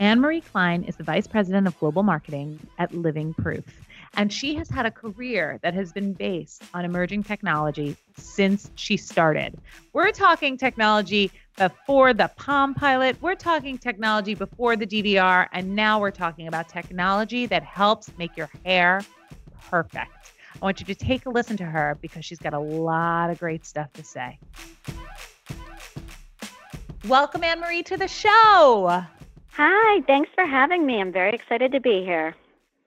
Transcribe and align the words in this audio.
Anne 0.00 0.18
Marie 0.22 0.40
Klein 0.40 0.82
is 0.84 0.96
the 0.96 1.04
Vice 1.04 1.26
President 1.26 1.66
of 1.66 1.78
Global 1.78 2.02
Marketing 2.02 2.58
at 2.78 2.94
Living 2.94 3.34
Proof. 3.34 3.64
And 4.14 4.32
she 4.32 4.54
has 4.54 4.70
had 4.70 4.86
a 4.86 4.90
career 4.90 5.58
that 5.62 5.74
has 5.74 5.92
been 5.92 6.14
based 6.14 6.62
on 6.72 6.86
emerging 6.86 7.22
technology 7.22 7.94
since 8.16 8.70
she 8.76 8.96
started. 8.96 9.58
We're 9.92 10.10
talking 10.10 10.56
technology 10.56 11.30
before 11.58 12.14
the 12.14 12.30
Palm 12.36 12.72
Pilot, 12.72 13.20
we're 13.20 13.34
talking 13.34 13.76
technology 13.76 14.34
before 14.34 14.74
the 14.74 14.86
DVR, 14.86 15.48
and 15.52 15.76
now 15.76 16.00
we're 16.00 16.10
talking 16.10 16.48
about 16.48 16.70
technology 16.70 17.44
that 17.44 17.62
helps 17.62 18.10
make 18.16 18.34
your 18.38 18.48
hair 18.64 19.02
perfect. 19.68 20.32
I 20.54 20.64
want 20.64 20.80
you 20.80 20.86
to 20.86 20.94
take 20.94 21.26
a 21.26 21.28
listen 21.28 21.58
to 21.58 21.66
her 21.66 21.98
because 22.00 22.24
she's 22.24 22.38
got 22.38 22.54
a 22.54 22.58
lot 22.58 23.28
of 23.28 23.38
great 23.38 23.66
stuff 23.66 23.92
to 23.92 24.02
say. 24.02 24.38
Welcome, 27.06 27.44
Anne 27.44 27.60
Marie, 27.60 27.82
to 27.82 27.98
the 27.98 28.08
show. 28.08 29.04
Hi, 29.62 30.00
thanks 30.06 30.30
for 30.34 30.46
having 30.46 30.86
me. 30.86 31.02
I'm 31.02 31.12
very 31.12 31.34
excited 31.34 31.72
to 31.72 31.80
be 31.80 32.02
here. 32.02 32.34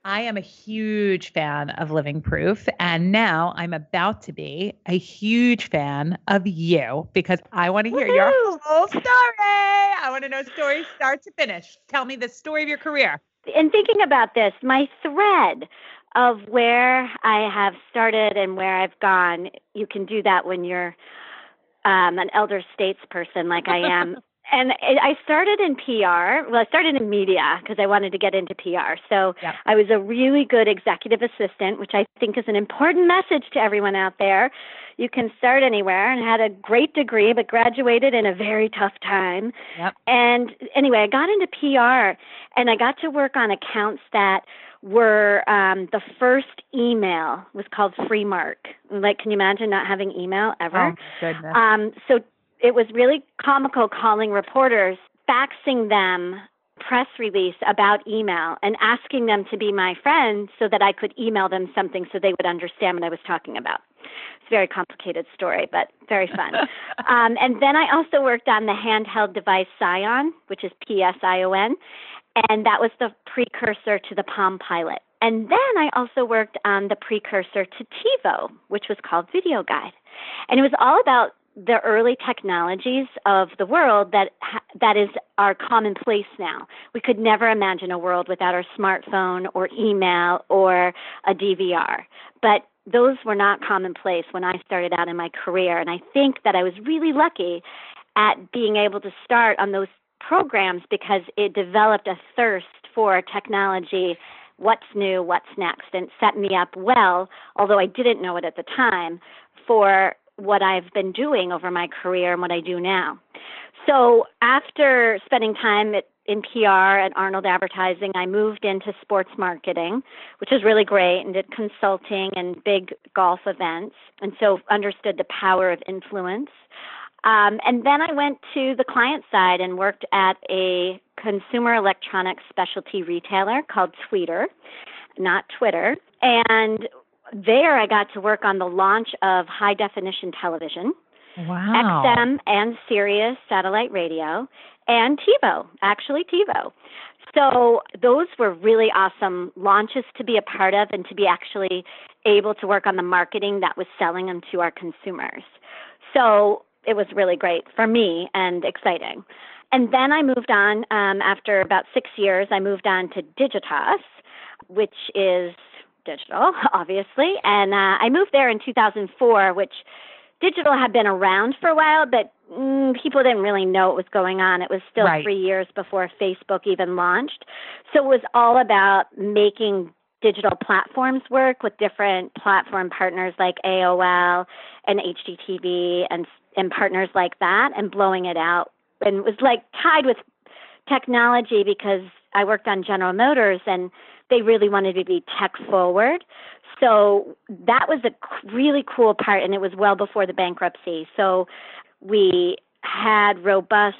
I 0.05 0.21
am 0.21 0.37
a 0.37 0.41
huge 0.41 1.31
fan 1.31 1.69
of 1.69 1.91
Living 1.91 2.19
Proof, 2.19 2.67
and 2.79 3.11
now 3.11 3.53
I'm 3.55 3.73
about 3.73 4.23
to 4.23 4.33
be 4.33 4.73
a 4.87 4.97
huge 4.97 5.69
fan 5.69 6.17
of 6.29 6.47
you 6.47 7.07
because 7.13 7.37
I 7.51 7.69
want 7.69 7.85
to 7.85 7.91
hear 7.91 8.07
your 8.07 8.57
whole 8.63 8.87
story. 8.87 9.03
I 9.05 10.07
want 10.09 10.23
to 10.23 10.29
know 10.29 10.41
story 10.41 10.83
start 10.95 11.21
to 11.25 11.31
finish. 11.37 11.77
Tell 11.89 12.05
me 12.05 12.15
the 12.15 12.27
story 12.27 12.63
of 12.63 12.69
your 12.69 12.79
career. 12.79 13.21
In 13.55 13.69
thinking 13.69 14.01
about 14.01 14.33
this, 14.33 14.53
my 14.63 14.89
thread 15.03 15.69
of 16.15 16.39
where 16.47 17.03
I 17.21 17.51
have 17.53 17.75
started 17.91 18.35
and 18.35 18.57
where 18.57 18.81
I've 18.81 18.99
gone, 18.99 19.51
you 19.75 19.85
can 19.85 20.07
do 20.07 20.23
that 20.23 20.47
when 20.47 20.63
you're 20.63 20.95
um, 21.85 22.17
an 22.17 22.31
elder 22.33 22.63
statesperson 22.75 23.47
like 23.47 23.67
I 23.67 23.77
am. 23.77 24.17
and 24.51 24.73
I 24.81 25.17
started 25.23 25.59
in 25.59 25.75
PR. 25.75 26.49
Well, 26.49 26.61
I 26.61 26.65
started 26.67 26.95
in 26.95 27.09
media 27.09 27.59
because 27.61 27.77
I 27.79 27.85
wanted 27.87 28.11
to 28.11 28.17
get 28.17 28.35
into 28.35 28.53
PR. 28.53 28.95
So 29.09 29.35
Yep. 29.41 29.55
I 29.65 29.75
was 29.75 29.87
a 29.89 29.99
really 29.99 30.45
good 30.45 30.67
executive 30.67 31.21
assistant, 31.21 31.79
which 31.79 31.91
I 31.93 32.05
think 32.19 32.37
is 32.37 32.45
an 32.47 32.55
important 32.55 33.07
message 33.07 33.49
to 33.53 33.59
everyone 33.59 33.95
out 33.95 34.13
there. 34.19 34.51
You 34.97 35.09
can 35.09 35.31
start 35.37 35.63
anywhere 35.63 36.11
and 36.11 36.23
had 36.23 36.39
a 36.39 36.49
great 36.49 36.93
degree, 36.93 37.33
but 37.33 37.47
graduated 37.47 38.13
in 38.13 38.25
a 38.25 38.35
very 38.35 38.69
tough 38.69 38.93
time. 39.01 39.53
Yep. 39.77 39.93
And 40.07 40.51
anyway, 40.75 40.99
I 40.99 41.07
got 41.07 41.29
into 41.29 41.47
PR 41.47 42.19
and 42.59 42.69
I 42.69 42.75
got 42.75 42.99
to 42.99 43.09
work 43.09 43.35
on 43.35 43.49
accounts 43.49 44.03
that 44.11 44.41
were 44.83 45.49
um, 45.49 45.87
the 45.91 46.01
first 46.19 46.61
email 46.75 47.41
was 47.53 47.65
called 47.73 47.95
Freemark. 47.95 48.57
Like, 48.91 49.17
can 49.17 49.31
you 49.31 49.35
imagine 49.35 49.69
not 49.69 49.87
having 49.87 50.11
email 50.11 50.53
ever? 50.59 50.89
Oh, 50.89 50.95
goodness. 51.21 51.53
Um, 51.55 51.93
so 52.07 52.19
it 52.63 52.73
was 52.73 52.87
really 52.93 53.21
comical 53.43 53.87
calling 53.89 54.31
reporters, 54.31 54.97
faxing 55.29 55.89
them 55.89 56.39
press 56.79 57.07
release 57.19 57.55
about 57.67 58.05
email 58.07 58.55
and 58.63 58.75
asking 58.81 59.27
them 59.27 59.45
to 59.51 59.57
be 59.57 59.71
my 59.71 59.93
friend 60.01 60.49
so 60.57 60.67
that 60.69 60.81
I 60.81 60.91
could 60.91 61.13
email 61.19 61.47
them 61.47 61.71
something 61.75 62.05
so 62.11 62.19
they 62.19 62.31
would 62.31 62.45
understand 62.45 62.97
what 62.97 63.05
I 63.05 63.09
was 63.09 63.19
talking 63.27 63.57
about. 63.57 63.81
It's 64.01 64.47
a 64.47 64.49
very 64.49 64.67
complicated 64.67 65.25
story, 65.33 65.67
but 65.71 65.89
very 66.09 66.27
fun. 66.27 66.55
um, 67.07 67.37
and 67.39 67.61
then 67.61 67.75
I 67.75 67.87
also 67.93 68.21
worked 68.23 68.47
on 68.47 68.65
the 68.65 68.73
handheld 68.73 69.33
device 69.33 69.67
Psion, 69.79 70.31
which 70.47 70.63
is 70.63 70.71
P 70.85 71.03
S 71.03 71.15
I 71.21 71.43
O 71.43 71.53
N, 71.53 71.75
and 72.49 72.65
that 72.65 72.79
was 72.79 72.91
the 72.99 73.09
precursor 73.25 73.99
to 73.99 74.15
the 74.15 74.23
Palm 74.23 74.57
Pilot. 74.59 74.99
And 75.21 75.49
then 75.49 75.73
I 75.77 75.89
also 75.93 76.25
worked 76.25 76.57
on 76.65 76.89
the 76.89 76.97
precursor 76.97 77.65
to 77.65 77.85
TiVo, 77.85 78.49
which 78.67 78.85
was 78.89 78.97
called 79.07 79.27
Video 79.31 79.63
Guide. 79.63 79.93
And 80.49 80.59
it 80.59 80.63
was 80.63 80.73
all 80.79 80.99
about 80.99 81.31
the 81.55 81.79
early 81.83 82.17
technologies 82.25 83.05
of 83.25 83.49
the 83.57 83.65
world 83.65 84.11
that 84.11 84.31
ha- 84.41 84.63
that 84.79 84.97
is 84.97 85.09
our 85.37 85.53
commonplace 85.53 86.25
now. 86.39 86.67
We 86.93 87.01
could 87.01 87.19
never 87.19 87.49
imagine 87.49 87.91
a 87.91 87.97
world 87.97 88.27
without 88.27 88.55
our 88.55 88.65
smartphone 88.77 89.47
or 89.53 89.69
email 89.77 90.45
or 90.49 90.93
a 91.25 91.33
DVR. 91.33 92.03
But 92.41 92.67
those 92.91 93.17
were 93.23 93.35
not 93.35 93.61
commonplace 93.61 94.25
when 94.31 94.43
I 94.43 94.59
started 94.65 94.93
out 94.97 95.07
in 95.07 95.15
my 95.15 95.29
career 95.29 95.77
and 95.77 95.89
I 95.89 96.01
think 96.13 96.43
that 96.43 96.55
I 96.55 96.63
was 96.63 96.73
really 96.85 97.13
lucky 97.13 97.63
at 98.15 98.51
being 98.51 98.75
able 98.75 98.99
to 99.01 99.11
start 99.23 99.57
on 99.59 99.71
those 99.71 99.87
programs 100.19 100.83
because 100.89 101.21
it 101.37 101.53
developed 101.53 102.07
a 102.07 102.15
thirst 102.35 102.65
for 102.93 103.21
technology 103.21 104.17
what's 104.57 104.85
new, 104.95 105.23
what's 105.23 105.47
next, 105.57 105.87
and 105.93 106.09
set 106.19 106.37
me 106.37 106.55
up 106.55 106.75
well, 106.77 107.27
although 107.55 107.79
I 107.79 107.87
didn't 107.87 108.21
know 108.21 108.37
it 108.37 108.45
at 108.45 108.55
the 108.55 108.63
time, 108.63 109.19
for 109.67 110.15
what 110.37 110.61
I've 110.61 110.91
been 110.93 111.11
doing 111.11 111.51
over 111.51 111.69
my 111.71 111.87
career 111.87 112.33
and 112.33 112.41
what 112.41 112.51
I 112.51 112.59
do 112.59 112.79
now. 112.79 113.19
So 113.87 114.25
after 114.41 115.19
spending 115.25 115.53
time 115.55 115.93
at, 115.95 116.05
in 116.25 116.41
PR 116.41 116.99
at 116.99 117.11
Arnold 117.15 117.45
Advertising, 117.45 118.11
I 118.15 118.25
moved 118.25 118.63
into 118.63 118.93
sports 119.01 119.31
marketing, 119.37 120.03
which 120.39 120.49
was 120.51 120.63
really 120.63 120.85
great, 120.85 121.21
and 121.21 121.33
did 121.33 121.51
consulting 121.51 122.31
and 122.35 122.63
big 122.63 122.93
golf 123.13 123.41
events, 123.45 123.95
and 124.21 124.31
so 124.39 124.59
understood 124.69 125.17
the 125.17 125.25
power 125.25 125.71
of 125.71 125.83
influence. 125.87 126.49
Um, 127.25 127.59
and 127.65 127.85
then 127.85 128.01
I 128.01 128.11
went 128.13 128.39
to 128.53 128.75
the 128.77 128.83
client 128.83 129.23
side 129.31 129.61
and 129.61 129.77
worked 129.77 130.05
at 130.11 130.37
a 130.49 131.01
consumer 131.17 131.73
electronics 131.73 132.43
specialty 132.49 133.01
retailer 133.01 133.61
called 133.69 133.91
Tweeter, 134.09 134.45
not 135.17 135.45
Twitter. 135.57 135.95
And 136.21 136.87
there 137.33 137.79
I 137.79 137.87
got 137.87 138.07
to 138.13 138.21
work 138.21 138.43
on 138.43 138.59
the 138.59 138.65
launch 138.65 139.09
of 139.21 139.47
high 139.47 139.73
definition 139.73 140.31
television, 140.39 140.93
wow. 141.37 142.03
XM 142.05 142.37
and 142.45 142.75
Sirius 142.87 143.37
satellite 143.49 143.91
radio, 143.91 144.47
and 144.87 145.19
TiVo, 145.19 145.65
actually 145.81 146.23
TiVo. 146.23 146.71
So 147.33 147.81
those 147.99 148.27
were 148.37 148.53
really 148.53 148.89
awesome 148.95 149.51
launches 149.55 150.03
to 150.17 150.23
be 150.23 150.37
a 150.37 150.41
part 150.41 150.73
of 150.73 150.89
and 150.91 151.05
to 151.07 151.15
be 151.15 151.25
actually 151.25 151.83
able 152.25 152.53
to 152.55 152.67
work 152.67 152.85
on 152.85 152.95
the 152.95 153.03
marketing 153.03 153.61
that 153.61 153.75
was 153.75 153.87
selling 153.97 154.27
them 154.27 154.41
to 154.51 154.61
our 154.61 154.71
consumers. 154.71 155.43
So 156.13 156.63
it 156.85 156.95
was 156.95 157.07
really 157.15 157.35
great 157.35 157.63
for 157.75 157.87
me 157.87 158.29
and 158.33 158.63
exciting. 158.63 159.23
And 159.71 159.91
then 159.91 160.11
I 160.11 160.21
moved 160.21 160.51
on 160.51 160.85
um, 160.91 161.21
after 161.23 161.59
about 161.59 161.85
six 161.93 162.09
years. 162.17 162.47
I 162.51 162.59
moved 162.59 162.85
on 162.85 163.09
to 163.11 163.23
Digitas, 163.23 164.03
which 164.67 164.93
is 165.15 165.53
digital, 166.05 166.53
obviously, 166.73 167.35
and 167.43 167.73
uh, 167.73 167.97
I 167.99 168.09
moved 168.09 168.31
there 168.31 168.49
in 168.49 168.59
2004, 168.63 169.53
which 169.53 169.73
digital 170.41 170.73
had 170.73 170.91
been 170.91 171.07
around 171.07 171.55
for 171.61 171.69
a 171.69 171.75
while, 171.75 172.05
but 172.05 172.33
mm, 172.51 173.01
people 173.01 173.23
didn't 173.23 173.41
really 173.41 173.65
know 173.65 173.87
what 173.87 173.95
was 173.95 174.05
going 174.11 174.41
on. 174.41 174.61
It 174.61 174.69
was 174.69 174.81
still 174.91 175.05
Right. 175.05 175.23
three 175.23 175.37
years 175.39 175.67
before 175.73 176.09
Facebook 176.19 176.61
even 176.65 176.95
launched. 176.95 177.45
So 177.93 178.03
it 178.03 178.07
was 178.07 178.21
all 178.33 178.57
about 178.57 179.05
making 179.17 179.93
digital 180.21 180.55
platforms 180.55 181.21
work 181.29 181.63
with 181.63 181.77
different 181.77 182.33
platform 182.35 182.89
partners 182.89 183.33
like 183.37 183.55
AOL 183.65 184.45
and 184.87 184.99
HGTV 184.99 186.07
and 186.09 186.25
and 186.55 186.71
partners 186.71 187.09
like 187.13 187.37
that 187.39 187.71
and 187.75 187.91
blowing 187.91 188.25
it 188.25 188.37
out 188.37 188.71
and 189.01 189.17
it 189.17 189.25
was 189.25 189.35
like 189.41 189.63
tied 189.81 190.05
with 190.05 190.17
technology 190.87 191.63
because 191.63 192.01
I 192.33 192.43
worked 192.45 192.67
on 192.67 192.83
General 192.83 193.13
Motors 193.13 193.61
and 193.65 193.91
they 194.33 194.41
really 194.41 194.69
wanted 194.69 194.93
to 194.95 195.05
be 195.05 195.23
tech 195.39 195.53
forward. 195.69 196.25
So 196.79 197.37
that 197.49 197.85
was 197.87 197.99
a 198.03 198.11
really 198.51 198.83
cool 198.83 199.13
part, 199.13 199.43
and 199.43 199.53
it 199.53 199.61
was 199.61 199.71
well 199.77 199.95
before 199.95 200.25
the 200.25 200.33
bankruptcy. 200.33 201.07
So 201.15 201.47
we 202.01 202.57
had 202.81 203.43
robust 203.43 203.97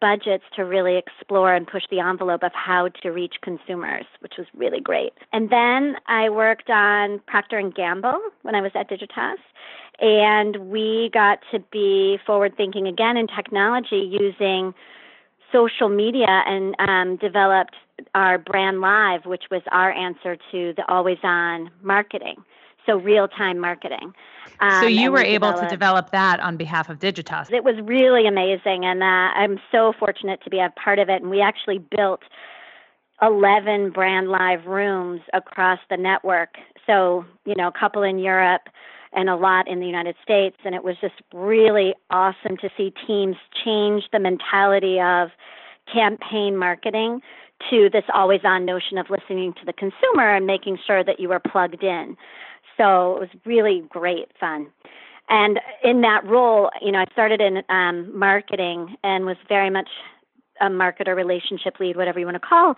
budgets 0.00 0.44
to 0.54 0.62
really 0.64 0.96
explore 0.96 1.54
and 1.54 1.66
push 1.66 1.84
the 1.90 2.00
envelope 2.00 2.42
of 2.42 2.52
how 2.54 2.88
to 3.02 3.10
reach 3.10 3.36
consumers, 3.42 4.04
which 4.20 4.34
was 4.38 4.46
really 4.54 4.80
great. 4.80 5.12
And 5.32 5.50
then 5.50 5.96
I 6.06 6.28
worked 6.30 6.68
on 6.68 7.20
Procter 7.26 7.58
and 7.58 7.74
Gamble 7.74 8.20
when 8.42 8.54
I 8.54 8.60
was 8.60 8.72
at 8.74 8.90
Digitas, 8.90 9.36
and 10.00 10.56
we 10.70 11.10
got 11.12 11.38
to 11.52 11.60
be 11.72 12.18
forward 12.26 12.56
thinking 12.56 12.86
again 12.86 13.16
in 13.16 13.26
technology 13.28 14.18
using 14.20 14.74
social 15.52 15.88
media 15.88 16.42
and 16.46 16.74
um, 16.78 17.16
developed 17.16 17.74
our 18.14 18.38
brand 18.38 18.80
live, 18.80 19.26
which 19.26 19.44
was 19.50 19.62
our 19.72 19.92
answer 19.92 20.36
to 20.52 20.72
the 20.76 20.84
always 20.88 21.18
on 21.22 21.70
marketing. 21.82 22.36
So 22.86 22.96
real 22.96 23.28
time 23.28 23.58
marketing. 23.58 24.14
Um, 24.60 24.82
so 24.82 24.86
you 24.88 25.12
were 25.12 25.18
we 25.18 25.24
able 25.24 25.48
developed- 25.48 25.70
to 25.70 25.74
develop 25.76 26.10
that 26.10 26.40
on 26.40 26.56
behalf 26.56 26.88
of 26.88 26.98
Digitas. 26.98 27.52
it 27.52 27.62
was 27.62 27.76
really 27.82 28.26
amazing, 28.26 28.84
and 28.84 29.02
uh, 29.02 29.06
I'm 29.06 29.60
so 29.70 29.92
fortunate 29.98 30.40
to 30.44 30.50
be 30.50 30.58
a 30.58 30.72
part 30.82 30.98
of 30.98 31.08
it. 31.08 31.22
And 31.22 31.30
we 31.30 31.40
actually 31.40 31.78
built 31.78 32.22
11 33.22 33.90
brand 33.90 34.28
live 34.28 34.66
rooms 34.66 35.20
across 35.32 35.78
the 35.90 35.96
network. 35.96 36.56
So, 36.86 37.24
you 37.44 37.54
know, 37.54 37.68
a 37.68 37.78
couple 37.78 38.02
in 38.02 38.18
Europe 38.18 38.62
and 39.12 39.28
a 39.28 39.36
lot 39.36 39.68
in 39.68 39.80
the 39.80 39.86
United 39.86 40.16
States. 40.22 40.56
And 40.64 40.74
it 40.74 40.84
was 40.84 40.96
just 41.00 41.14
really 41.34 41.94
awesome 42.10 42.56
to 42.58 42.70
see 42.76 42.92
teams 43.06 43.36
change 43.64 44.04
the 44.12 44.18
mentality 44.18 45.00
of 45.00 45.30
campaign 45.92 46.56
marketing 46.56 47.20
to 47.68 47.90
this 47.92 48.04
always 48.14 48.40
on 48.44 48.64
notion 48.64 48.98
of 48.98 49.10
listening 49.10 49.52
to 49.54 49.64
the 49.66 49.72
consumer 49.72 50.34
and 50.34 50.46
making 50.46 50.78
sure 50.86 51.04
that 51.04 51.20
you 51.20 51.28
were 51.28 51.40
plugged 51.40 51.82
in. 51.82 52.16
So 52.76 53.16
it 53.16 53.20
was 53.20 53.28
really 53.44 53.84
great 53.88 54.28
fun. 54.38 54.68
And 55.28 55.60
in 55.84 56.00
that 56.00 56.24
role, 56.24 56.70
you 56.80 56.90
know, 56.90 56.98
I 56.98 57.06
started 57.12 57.40
in 57.40 57.62
um, 57.68 58.18
marketing 58.18 58.96
and 59.04 59.26
was 59.26 59.36
very 59.48 59.70
much 59.70 59.88
a 60.60 60.66
marketer, 60.66 61.14
relationship 61.14 61.78
lead, 61.78 61.96
whatever 61.96 62.18
you 62.18 62.26
want 62.26 62.34
to 62.34 62.46
call 62.46 62.74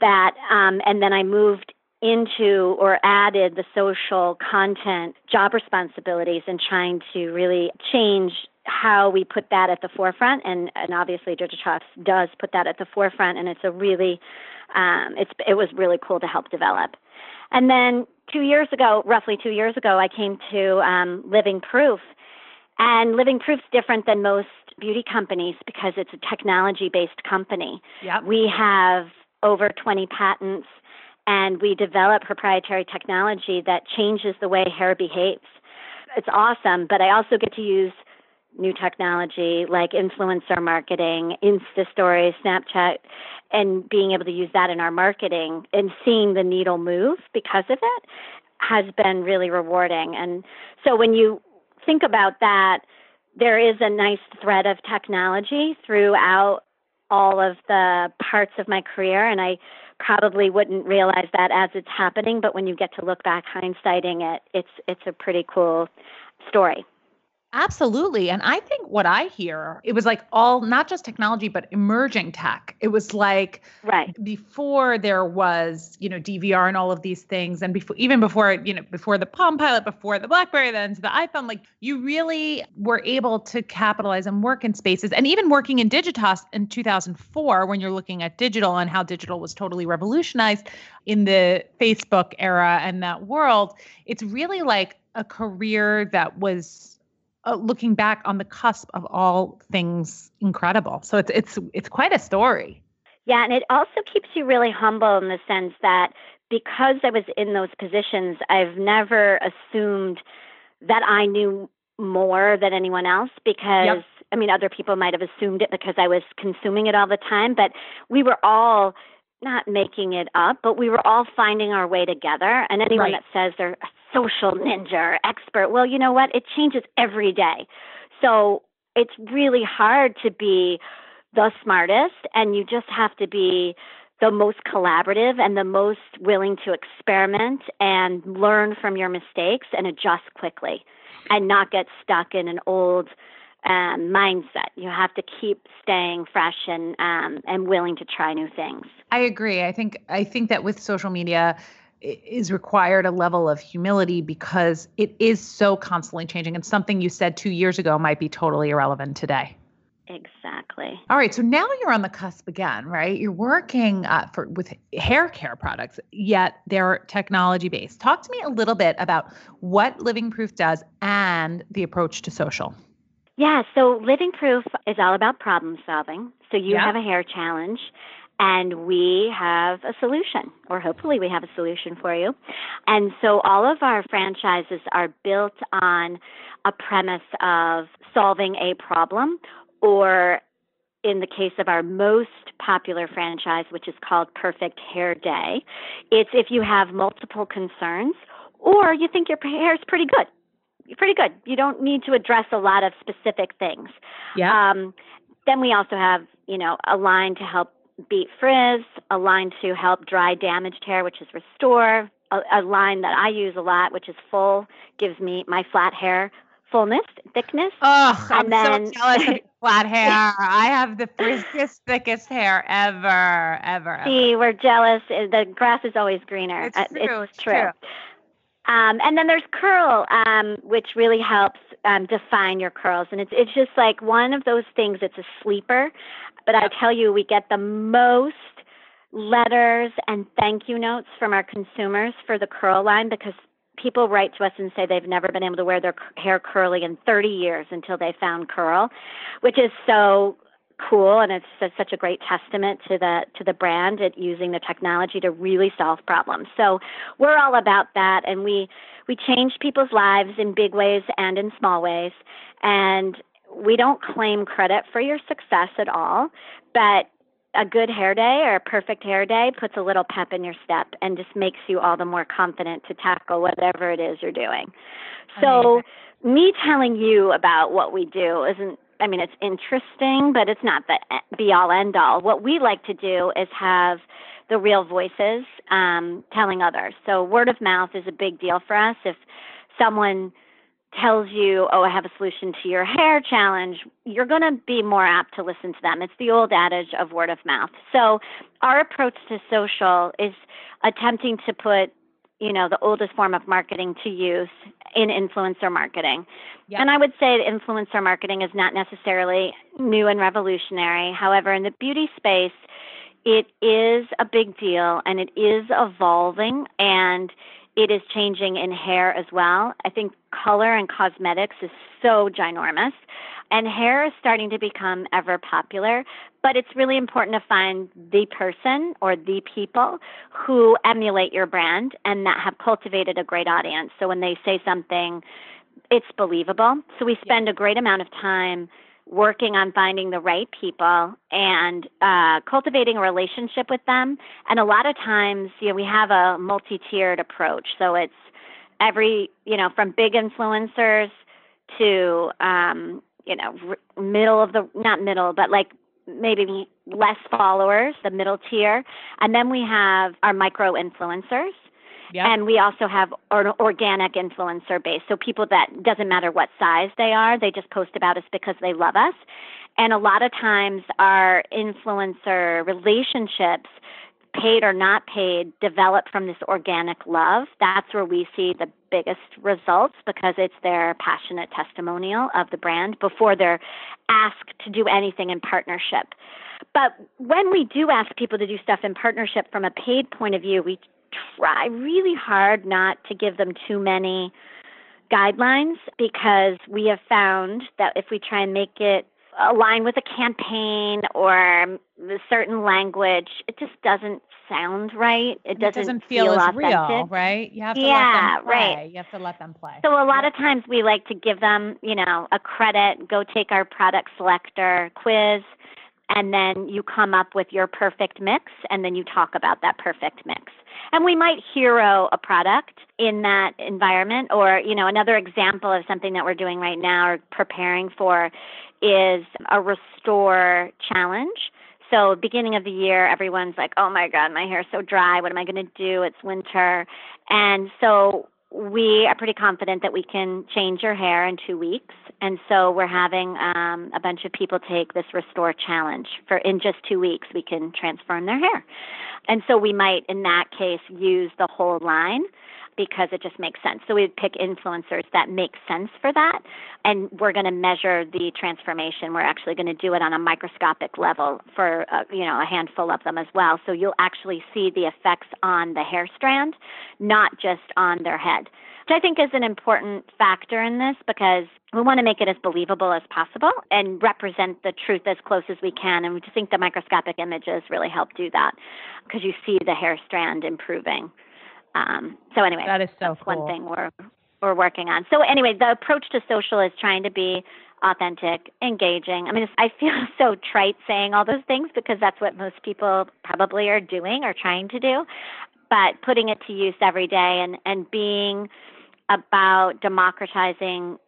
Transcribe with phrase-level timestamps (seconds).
[0.00, 0.32] that.
[0.50, 7.00] Um, and then I moved into or added the social content job responsibilities and trying
[7.14, 8.32] to really change
[8.66, 12.78] how we put that at the forefront and, and obviously Digitas does put that at
[12.78, 14.20] the forefront and it's a really
[14.74, 16.96] um, it's it was really cool to help develop.
[17.52, 22.00] And then two years ago, roughly two years ago, I came to um, Living Proof.
[22.78, 24.48] And Living Proof's different than most
[24.78, 27.80] beauty companies because it's a technology based company.
[28.02, 28.24] Yep.
[28.24, 29.06] We have
[29.42, 30.66] over 20 patents
[31.26, 35.40] and we develop proprietary technology that changes the way hair behaves.
[36.16, 37.92] It's awesome, but I also get to use
[38.58, 42.96] new technology like influencer marketing, Insta stories, Snapchat,
[43.52, 47.64] and being able to use that in our marketing and seeing the needle move because
[47.68, 48.02] of it
[48.58, 50.14] has been really rewarding.
[50.16, 50.44] And
[50.84, 51.40] so when you
[51.84, 52.80] think about that,
[53.38, 56.60] there is a nice thread of technology throughout
[57.10, 59.58] all of the parts of my career and I
[59.98, 64.34] probably wouldn't realize that as it's happening, but when you get to look back hindsighting
[64.34, 65.88] it, it's it's a pretty cool
[66.48, 66.84] story.
[67.56, 68.28] Absolutely.
[68.28, 72.32] And I think what I hear, it was like all not just technology, but emerging
[72.32, 72.76] tech.
[72.80, 74.14] It was like Right.
[74.22, 78.52] before there was, you know, DVR and all of these things, and before even before,
[78.52, 81.98] you know, before the Palm Pilot, before the BlackBerry, then to the iPhone, like you
[81.98, 85.10] really were able to capitalize and work in spaces.
[85.12, 89.40] And even working in Digitas in 2004, when you're looking at digital and how digital
[89.40, 90.68] was totally revolutionized
[91.06, 93.72] in the Facebook era and that world,
[94.04, 96.95] it's really like a career that was
[97.46, 101.00] uh, looking back on the cusp of all things incredible.
[101.02, 102.82] So it's it's it's quite a story.
[103.24, 106.12] Yeah, and it also keeps you really humble in the sense that
[106.50, 110.20] because I was in those positions, I've never assumed
[110.82, 114.04] that I knew more than anyone else because Yep.
[114.32, 117.16] I mean other people might have assumed it because I was consuming it all the
[117.16, 117.72] time, but
[118.08, 118.94] we were all
[119.42, 122.66] not making it up, but we were all finding our way together.
[122.70, 123.22] And anyone Right.
[123.22, 126.34] that says they're a social ninja or expert, well, you know what?
[126.34, 127.66] It changes every day.
[128.20, 128.62] So
[128.94, 130.80] it's really hard to be
[131.34, 133.76] the smartest, and you just have to be
[134.20, 139.86] the most collaborative and the most willing to experiment and learn from your mistakes and
[139.86, 140.82] adjust quickly
[141.28, 143.08] and not get stuck in an old
[143.66, 144.70] um, mindset.
[144.76, 148.86] You have to keep staying fresh and um, and willing to try new things.
[149.10, 149.64] I agree.
[149.64, 151.58] I think I think that with social media
[152.00, 157.08] is required a level of humility because it is so constantly changing and something you
[157.08, 159.56] said 2 years ago might be totally irrelevant today.
[160.08, 161.00] Exactly.
[161.10, 163.18] All right, so now you're on the cusp again, right?
[163.18, 167.98] You're working uh, for with hair care products, yet they're technology based.
[167.98, 172.30] Talk to me a little bit about what Living Proof does and the approach to
[172.30, 172.74] social.
[173.36, 176.32] Yeah, so Living Proof is all about problem solving.
[176.50, 176.84] So you Yeah.
[176.84, 177.80] have a hair challenge,
[178.38, 182.34] and we have a solution, or hopefully we have a solution for you.
[182.86, 186.18] And so all of our franchises are built on
[186.64, 189.38] a premise of solving a problem,
[189.82, 190.40] or
[191.04, 195.64] in the case of our most popular franchise, which is called Perfect Hair Day,
[196.10, 198.14] it's if you have multiple concerns
[198.58, 200.26] or you think your hair is pretty good
[200.96, 201.32] pretty good.
[201.44, 203.88] You don't need to address a lot of specific things.
[204.70, 204.94] Um,
[205.46, 207.72] then we also have, you know, a line to help
[208.10, 213.00] beat frizz, a line to help dry damaged hair, which is restore, a, a line
[213.02, 214.66] that I use a lot, which is full,
[214.98, 216.30] gives me my flat hair
[216.72, 217.72] fullness, thickness.
[217.80, 220.10] Oh, I'm And then- so jealous of flat hair.
[220.10, 223.94] I have the frizziest, thickest hair ever, ever.
[223.98, 224.04] ever.
[224.04, 225.00] See, we're jealous.
[225.08, 226.62] The grass is always greener.
[226.64, 227.70] It's Uh, true, It's it's true.
[228.68, 233.08] Um, and then there's curl, um, which really helps um, define your curls.
[233.12, 234.98] And it's it's just like one of those things.
[235.02, 235.92] It's a sleeper,
[236.44, 238.34] but I tell you, we get the most
[239.12, 243.32] letters and thank you notes from our consumers for the curl line because
[243.76, 246.82] people write to us and say they've never been able to wear their hair curly
[246.82, 248.90] in 30 years until they found curl,
[249.40, 250.36] which is so
[250.78, 254.60] cool and it's such a great testament to the to the brand at using the
[254.60, 256.48] technology to really solve problems.
[256.56, 256.80] So
[257.18, 258.68] we're all about that and we
[259.08, 262.12] we change people's lives in big ways and in small ways
[262.62, 263.16] and
[263.54, 266.28] we don't claim credit for your success at all,
[266.74, 267.06] but
[267.54, 270.54] a good hair day or a perfect hair day puts a little pep in your
[270.62, 274.32] step and just makes you all the more confident to tackle whatever it is you're
[274.32, 274.70] doing.
[275.40, 275.82] So,
[276.24, 280.84] me telling you about what we do isn't I mean, it's interesting, but it's not
[280.86, 280.98] the
[281.36, 282.20] be all end all.
[282.20, 283.98] What we like to do is have
[284.48, 286.94] the real voices um, telling others.
[287.04, 288.96] So, word of mouth is a big deal for us.
[289.04, 289.16] If
[289.78, 290.32] someone
[291.00, 294.82] tells you, oh, I have a solution to your hair challenge, you're going to be
[294.82, 296.00] more apt to listen to them.
[296.00, 297.70] It's the old adage of word of mouth.
[297.92, 298.20] So,
[298.62, 300.32] our approach to social is
[300.84, 301.92] attempting to put
[302.38, 304.48] you know the oldest form of marketing to use
[304.94, 306.26] in influencer marketing.
[306.68, 306.80] Yep.
[306.80, 311.12] and i would say influencer marketing is not necessarily new and revolutionary.
[311.12, 312.52] However in the beauty space
[313.26, 316.66] it is a big deal and it is evolving.
[316.78, 317.32] And
[317.76, 319.74] it is changing in hair as well.
[319.84, 321.70] I think color and cosmetics is
[322.02, 322.92] so ginormous.
[323.50, 326.04] And hair is starting to become ever popular,
[326.42, 329.98] but it's really important to find the person or the people
[330.30, 333.92] who emulate your brand and that have cultivated a great audience.
[334.00, 335.22] So when they say something,
[335.90, 336.80] it's believable.
[336.98, 338.68] So we spend a great amount of time
[339.08, 344.18] working on finding the right people and uh, cultivating a relationship with them.
[344.48, 347.68] And a lot of times, you know, we have a multi-tiered approach.
[347.78, 348.12] So it's
[348.80, 351.10] every, you know, from big influencers
[351.78, 355.72] to, um, you know, r- middle of the, not middle, but like
[356.06, 358.84] maybe less followers, the middle tier.
[359.20, 361.52] And then we have our micro influencers.
[362.12, 362.26] Yep.
[362.26, 365.02] And we also have an organic influencer base.
[365.08, 368.54] So people that doesn't matter what size they are, they just post about us because
[368.60, 369.14] they love us.
[369.78, 373.68] And a lot of times our influencer relationships
[374.40, 377.48] paid or not paid, develop from this organic love.
[377.60, 382.98] That's where we see the biggest results because it's their passionate testimonial of the brand
[382.98, 383.60] before they're
[384.08, 386.14] asked to do anything in partnership.
[386.74, 390.34] But when we do ask people to do stuff in partnership from a paid point
[390.34, 390.78] of view, we
[391.36, 394.32] try really hard not to give them too many
[395.10, 399.06] guidelines because we have found that if we try and make it
[399.38, 405.40] align with a campaign or a certain language, it just doesn't sound right.
[405.44, 406.88] It doesn't, it doesn't feel, feel as authentic.
[406.88, 407.52] real, right?
[407.52, 408.74] You have to yeah, let them play.
[408.76, 408.90] right.
[408.90, 409.74] You have to let them play.
[409.84, 413.24] So a lot of times we like to give them, you know, a credit, go
[413.24, 415.42] take our product selector quiz,
[416.10, 419.78] and then you come up with your perfect mix, and then you talk about that
[419.78, 420.52] perfect mix.
[420.92, 425.84] And we might hero a product in that environment, or, you know, another example of
[425.88, 428.30] something that we're doing right now or preparing for
[428.82, 431.50] is a restore challenge.
[431.90, 435.20] So, beginning of the year, everyone's like, "Oh my God, my hair's so dry.
[435.20, 436.02] What am I going to do?
[436.02, 436.86] It's winter."
[437.30, 441.94] And so, we are pretty confident that we can change your hair in two weeks.
[442.20, 446.60] And so we're having um, a bunch of people take this restore challenge for in
[446.60, 448.64] just two weeks we can transform their hair.
[449.28, 452.22] And so we might in that case use the whole line
[452.76, 453.80] because it just makes sense.
[453.86, 456.40] So we would pick influencers that make sense for that,
[456.84, 459.12] and we're going to measure the transformation.
[459.12, 462.44] We're actually going to do it on a microscopic level for uh, you know a
[462.44, 463.58] handful of them as well.
[463.66, 466.54] So you'll actually see the effects on the hair strand,
[467.00, 468.48] not just on their head.
[468.86, 472.28] Which I think is an important factor in this because we want to make it
[472.28, 476.04] as believable as possible and represent the truth as close as we can.
[476.04, 478.52] And we just think the microscopic images really help do that
[479.04, 481.10] because you see the hair strand improving.
[481.76, 483.44] Um, so anyway, that is so that's cool.
[483.44, 483.90] one thing we're
[484.40, 485.06] we're working on.
[485.10, 487.44] So anyway, the approach to social is trying to be
[487.82, 489.26] authentic, engaging.
[489.28, 493.08] I mean, I feel so trite saying all those things because that's what most people
[493.24, 495.04] probably are doing or trying to do.
[495.68, 498.48] But putting it to use every day and and being
[499.08, 500.98] about democratizing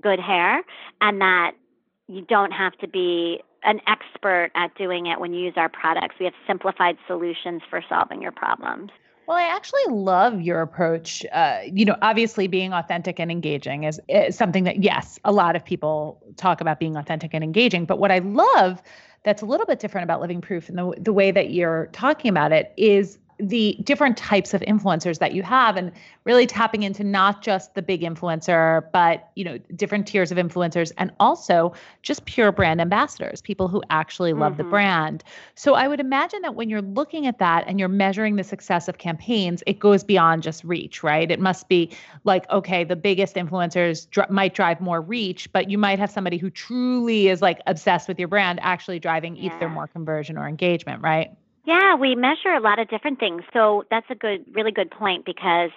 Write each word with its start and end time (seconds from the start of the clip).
good 0.00 0.20
hair 0.20 0.62
and 1.00 1.20
that 1.20 1.52
you 2.08 2.22
don't 2.22 2.52
have 2.52 2.76
to 2.78 2.88
be 2.88 3.42
an 3.64 3.80
expert 3.86 4.50
at 4.54 4.74
doing 4.76 5.06
it 5.06 5.20
when 5.20 5.34
you 5.34 5.40
use 5.44 5.54
our 5.56 5.68
products. 5.68 6.14
We 6.18 6.24
have 6.24 6.34
simplified 6.46 6.96
solutions 7.06 7.62
for 7.68 7.82
solving 7.88 8.22
your 8.22 8.32
problems. 8.32 8.90
Well, 9.28 9.36
I 9.36 9.42
actually 9.42 9.84
love 9.90 10.40
your 10.40 10.62
approach. 10.62 11.22
Uh, 11.32 11.60
you 11.70 11.84
know, 11.84 11.96
obviously 12.00 12.48
being 12.48 12.72
authentic 12.72 13.20
and 13.20 13.30
engaging 13.30 13.84
is, 13.84 14.00
is 14.08 14.34
something 14.34 14.64
that, 14.64 14.82
yes, 14.82 15.18
a 15.22 15.32
lot 15.32 15.54
of 15.54 15.62
people 15.62 16.18
talk 16.36 16.62
about 16.62 16.80
being 16.80 16.96
authentic 16.96 17.34
and 17.34 17.44
engaging. 17.44 17.84
But 17.84 17.98
what 17.98 18.10
I 18.10 18.20
love 18.20 18.82
that's 19.24 19.42
a 19.42 19.44
little 19.44 19.66
bit 19.66 19.80
different 19.80 20.04
about 20.04 20.22
Living 20.22 20.40
Proof 20.40 20.70
and 20.70 20.78
the, 20.78 20.94
the 20.98 21.12
way 21.12 21.30
that 21.30 21.50
you're 21.50 21.88
talking 21.92 22.30
about 22.30 22.52
it 22.52 22.72
is 22.78 23.18
the 23.38 23.78
different 23.84 24.16
types 24.16 24.52
of 24.52 24.60
influencers 24.62 25.18
that 25.20 25.32
you 25.32 25.42
have 25.42 25.76
and 25.76 25.92
really 26.24 26.46
tapping 26.46 26.82
into 26.82 27.04
not 27.04 27.40
just 27.40 27.74
the 27.74 27.82
big 27.82 28.02
influencer 28.02 28.84
but 28.92 29.30
you 29.36 29.44
know 29.44 29.58
different 29.76 30.06
tiers 30.08 30.32
of 30.32 30.38
influencers 30.38 30.90
and 30.98 31.12
also 31.20 31.72
just 32.02 32.24
pure 32.24 32.50
brand 32.50 32.80
ambassadors 32.80 33.40
people 33.40 33.68
who 33.68 33.80
actually 33.90 34.32
love 34.32 34.54
mm-hmm. 34.54 34.62
the 34.62 34.68
brand 34.68 35.24
so 35.54 35.74
i 35.74 35.86
would 35.86 36.00
imagine 36.00 36.42
that 36.42 36.56
when 36.56 36.68
you're 36.68 36.82
looking 36.82 37.26
at 37.26 37.38
that 37.38 37.64
and 37.68 37.78
you're 37.78 37.88
measuring 37.88 38.36
the 38.36 38.44
success 38.44 38.88
of 38.88 38.98
campaigns 38.98 39.62
it 39.66 39.78
goes 39.78 40.02
beyond 40.02 40.42
just 40.42 40.64
reach 40.64 41.04
right 41.04 41.30
it 41.30 41.38
must 41.38 41.68
be 41.68 41.90
like 42.24 42.48
okay 42.50 42.82
the 42.82 42.96
biggest 42.96 43.36
influencers 43.36 44.10
dr- 44.10 44.30
might 44.30 44.52
drive 44.52 44.80
more 44.80 45.00
reach 45.00 45.50
but 45.52 45.70
you 45.70 45.78
might 45.78 45.98
have 45.98 46.10
somebody 46.10 46.38
who 46.38 46.50
truly 46.50 47.28
is 47.28 47.40
like 47.40 47.60
obsessed 47.68 48.08
with 48.08 48.18
your 48.18 48.28
brand 48.28 48.58
actually 48.62 48.98
driving 48.98 49.36
yeah. 49.36 49.54
either 49.54 49.68
more 49.68 49.86
conversion 49.86 50.36
or 50.36 50.48
engagement 50.48 51.00
right 51.02 51.30
yeah, 51.68 51.94
we 51.94 52.14
measure 52.14 52.48
a 52.56 52.60
lot 52.60 52.78
of 52.78 52.88
different 52.88 53.20
things. 53.20 53.42
So 53.52 53.84
that's 53.90 54.06
a 54.08 54.14
good, 54.14 54.42
really 54.54 54.72
good 54.72 54.90
point 54.90 55.26
because 55.26 55.68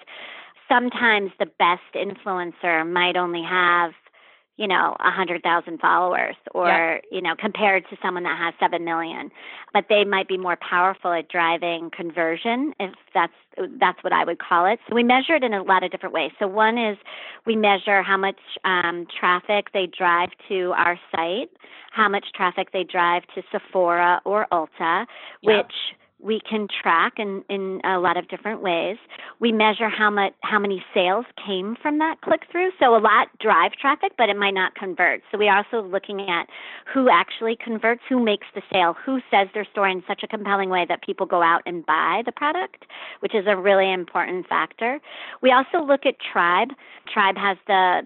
sometimes 0.66 1.32
the 1.38 1.44
best 1.44 1.82
influencer 1.94 2.90
might 2.90 3.14
only 3.14 3.42
have 3.42 3.92
you 4.56 4.68
know, 4.68 4.96
a 5.00 5.10
hundred 5.10 5.42
thousand 5.42 5.80
followers 5.80 6.36
or, 6.54 6.68
yeah. 6.68 6.98
you 7.10 7.22
know, 7.22 7.34
compared 7.38 7.84
to 7.88 7.96
someone 8.02 8.22
that 8.24 8.38
has 8.38 8.54
seven 8.60 8.84
million. 8.84 9.30
But 9.72 9.86
they 9.88 10.04
might 10.04 10.28
be 10.28 10.36
more 10.36 10.56
powerful 10.56 11.12
at 11.12 11.28
driving 11.28 11.90
conversion 11.90 12.74
if 12.78 12.92
that's 13.14 13.32
that's 13.80 14.02
what 14.02 14.12
I 14.12 14.24
would 14.24 14.38
call 14.38 14.66
it. 14.66 14.78
So 14.88 14.94
we 14.94 15.02
measure 15.02 15.34
it 15.34 15.42
in 15.42 15.52
a 15.52 15.62
lot 15.62 15.82
of 15.84 15.90
different 15.90 16.14
ways. 16.14 16.30
So 16.38 16.46
one 16.46 16.78
is 16.78 16.96
we 17.46 17.56
measure 17.56 18.02
how 18.02 18.16
much 18.16 18.40
um, 18.64 19.06
traffic 19.18 19.66
they 19.72 19.86
drive 19.86 20.30
to 20.48 20.72
our 20.76 20.98
site, 21.14 21.50
how 21.90 22.08
much 22.08 22.26
traffic 22.34 22.72
they 22.72 22.84
drive 22.84 23.22
to 23.34 23.42
Sephora 23.50 24.20
or 24.24 24.46
Ulta, 24.52 24.68
yeah. 24.80 25.58
which 25.58 25.72
we 26.22 26.40
can 26.48 26.68
track 26.82 27.14
in, 27.18 27.44
in 27.48 27.80
a 27.84 27.98
lot 27.98 28.16
of 28.16 28.28
different 28.28 28.62
ways. 28.62 28.96
We 29.40 29.52
measure 29.52 29.88
how 29.88 30.10
much 30.10 30.32
how 30.42 30.58
many 30.58 30.84
sales 30.94 31.26
came 31.44 31.76
from 31.82 31.98
that 31.98 32.20
click 32.22 32.42
through. 32.50 32.70
So 32.78 32.96
a 32.96 32.98
lot 32.98 33.28
drive 33.40 33.72
traffic, 33.72 34.12
but 34.16 34.28
it 34.28 34.36
might 34.36 34.54
not 34.54 34.74
convert. 34.74 35.22
So 35.30 35.38
we're 35.38 35.54
also 35.54 35.82
looking 35.82 36.20
at 36.30 36.46
who 36.92 37.08
actually 37.10 37.56
converts, 37.56 38.02
who 38.08 38.22
makes 38.22 38.46
the 38.54 38.62
sale, 38.72 38.94
who 39.04 39.20
says 39.30 39.48
their 39.52 39.66
story 39.72 39.92
in 39.92 40.02
such 40.06 40.22
a 40.22 40.28
compelling 40.28 40.70
way 40.70 40.86
that 40.88 41.02
people 41.02 41.26
go 41.26 41.42
out 41.42 41.62
and 41.66 41.84
buy 41.84 42.22
the 42.24 42.32
product, 42.32 42.86
which 43.20 43.34
is 43.34 43.44
a 43.46 43.56
really 43.56 43.92
important 43.92 44.46
factor. 44.46 45.00
We 45.42 45.50
also 45.50 45.84
look 45.84 46.06
at 46.06 46.14
Tribe. 46.32 46.68
Tribe 47.12 47.36
has 47.36 47.56
the 47.66 48.02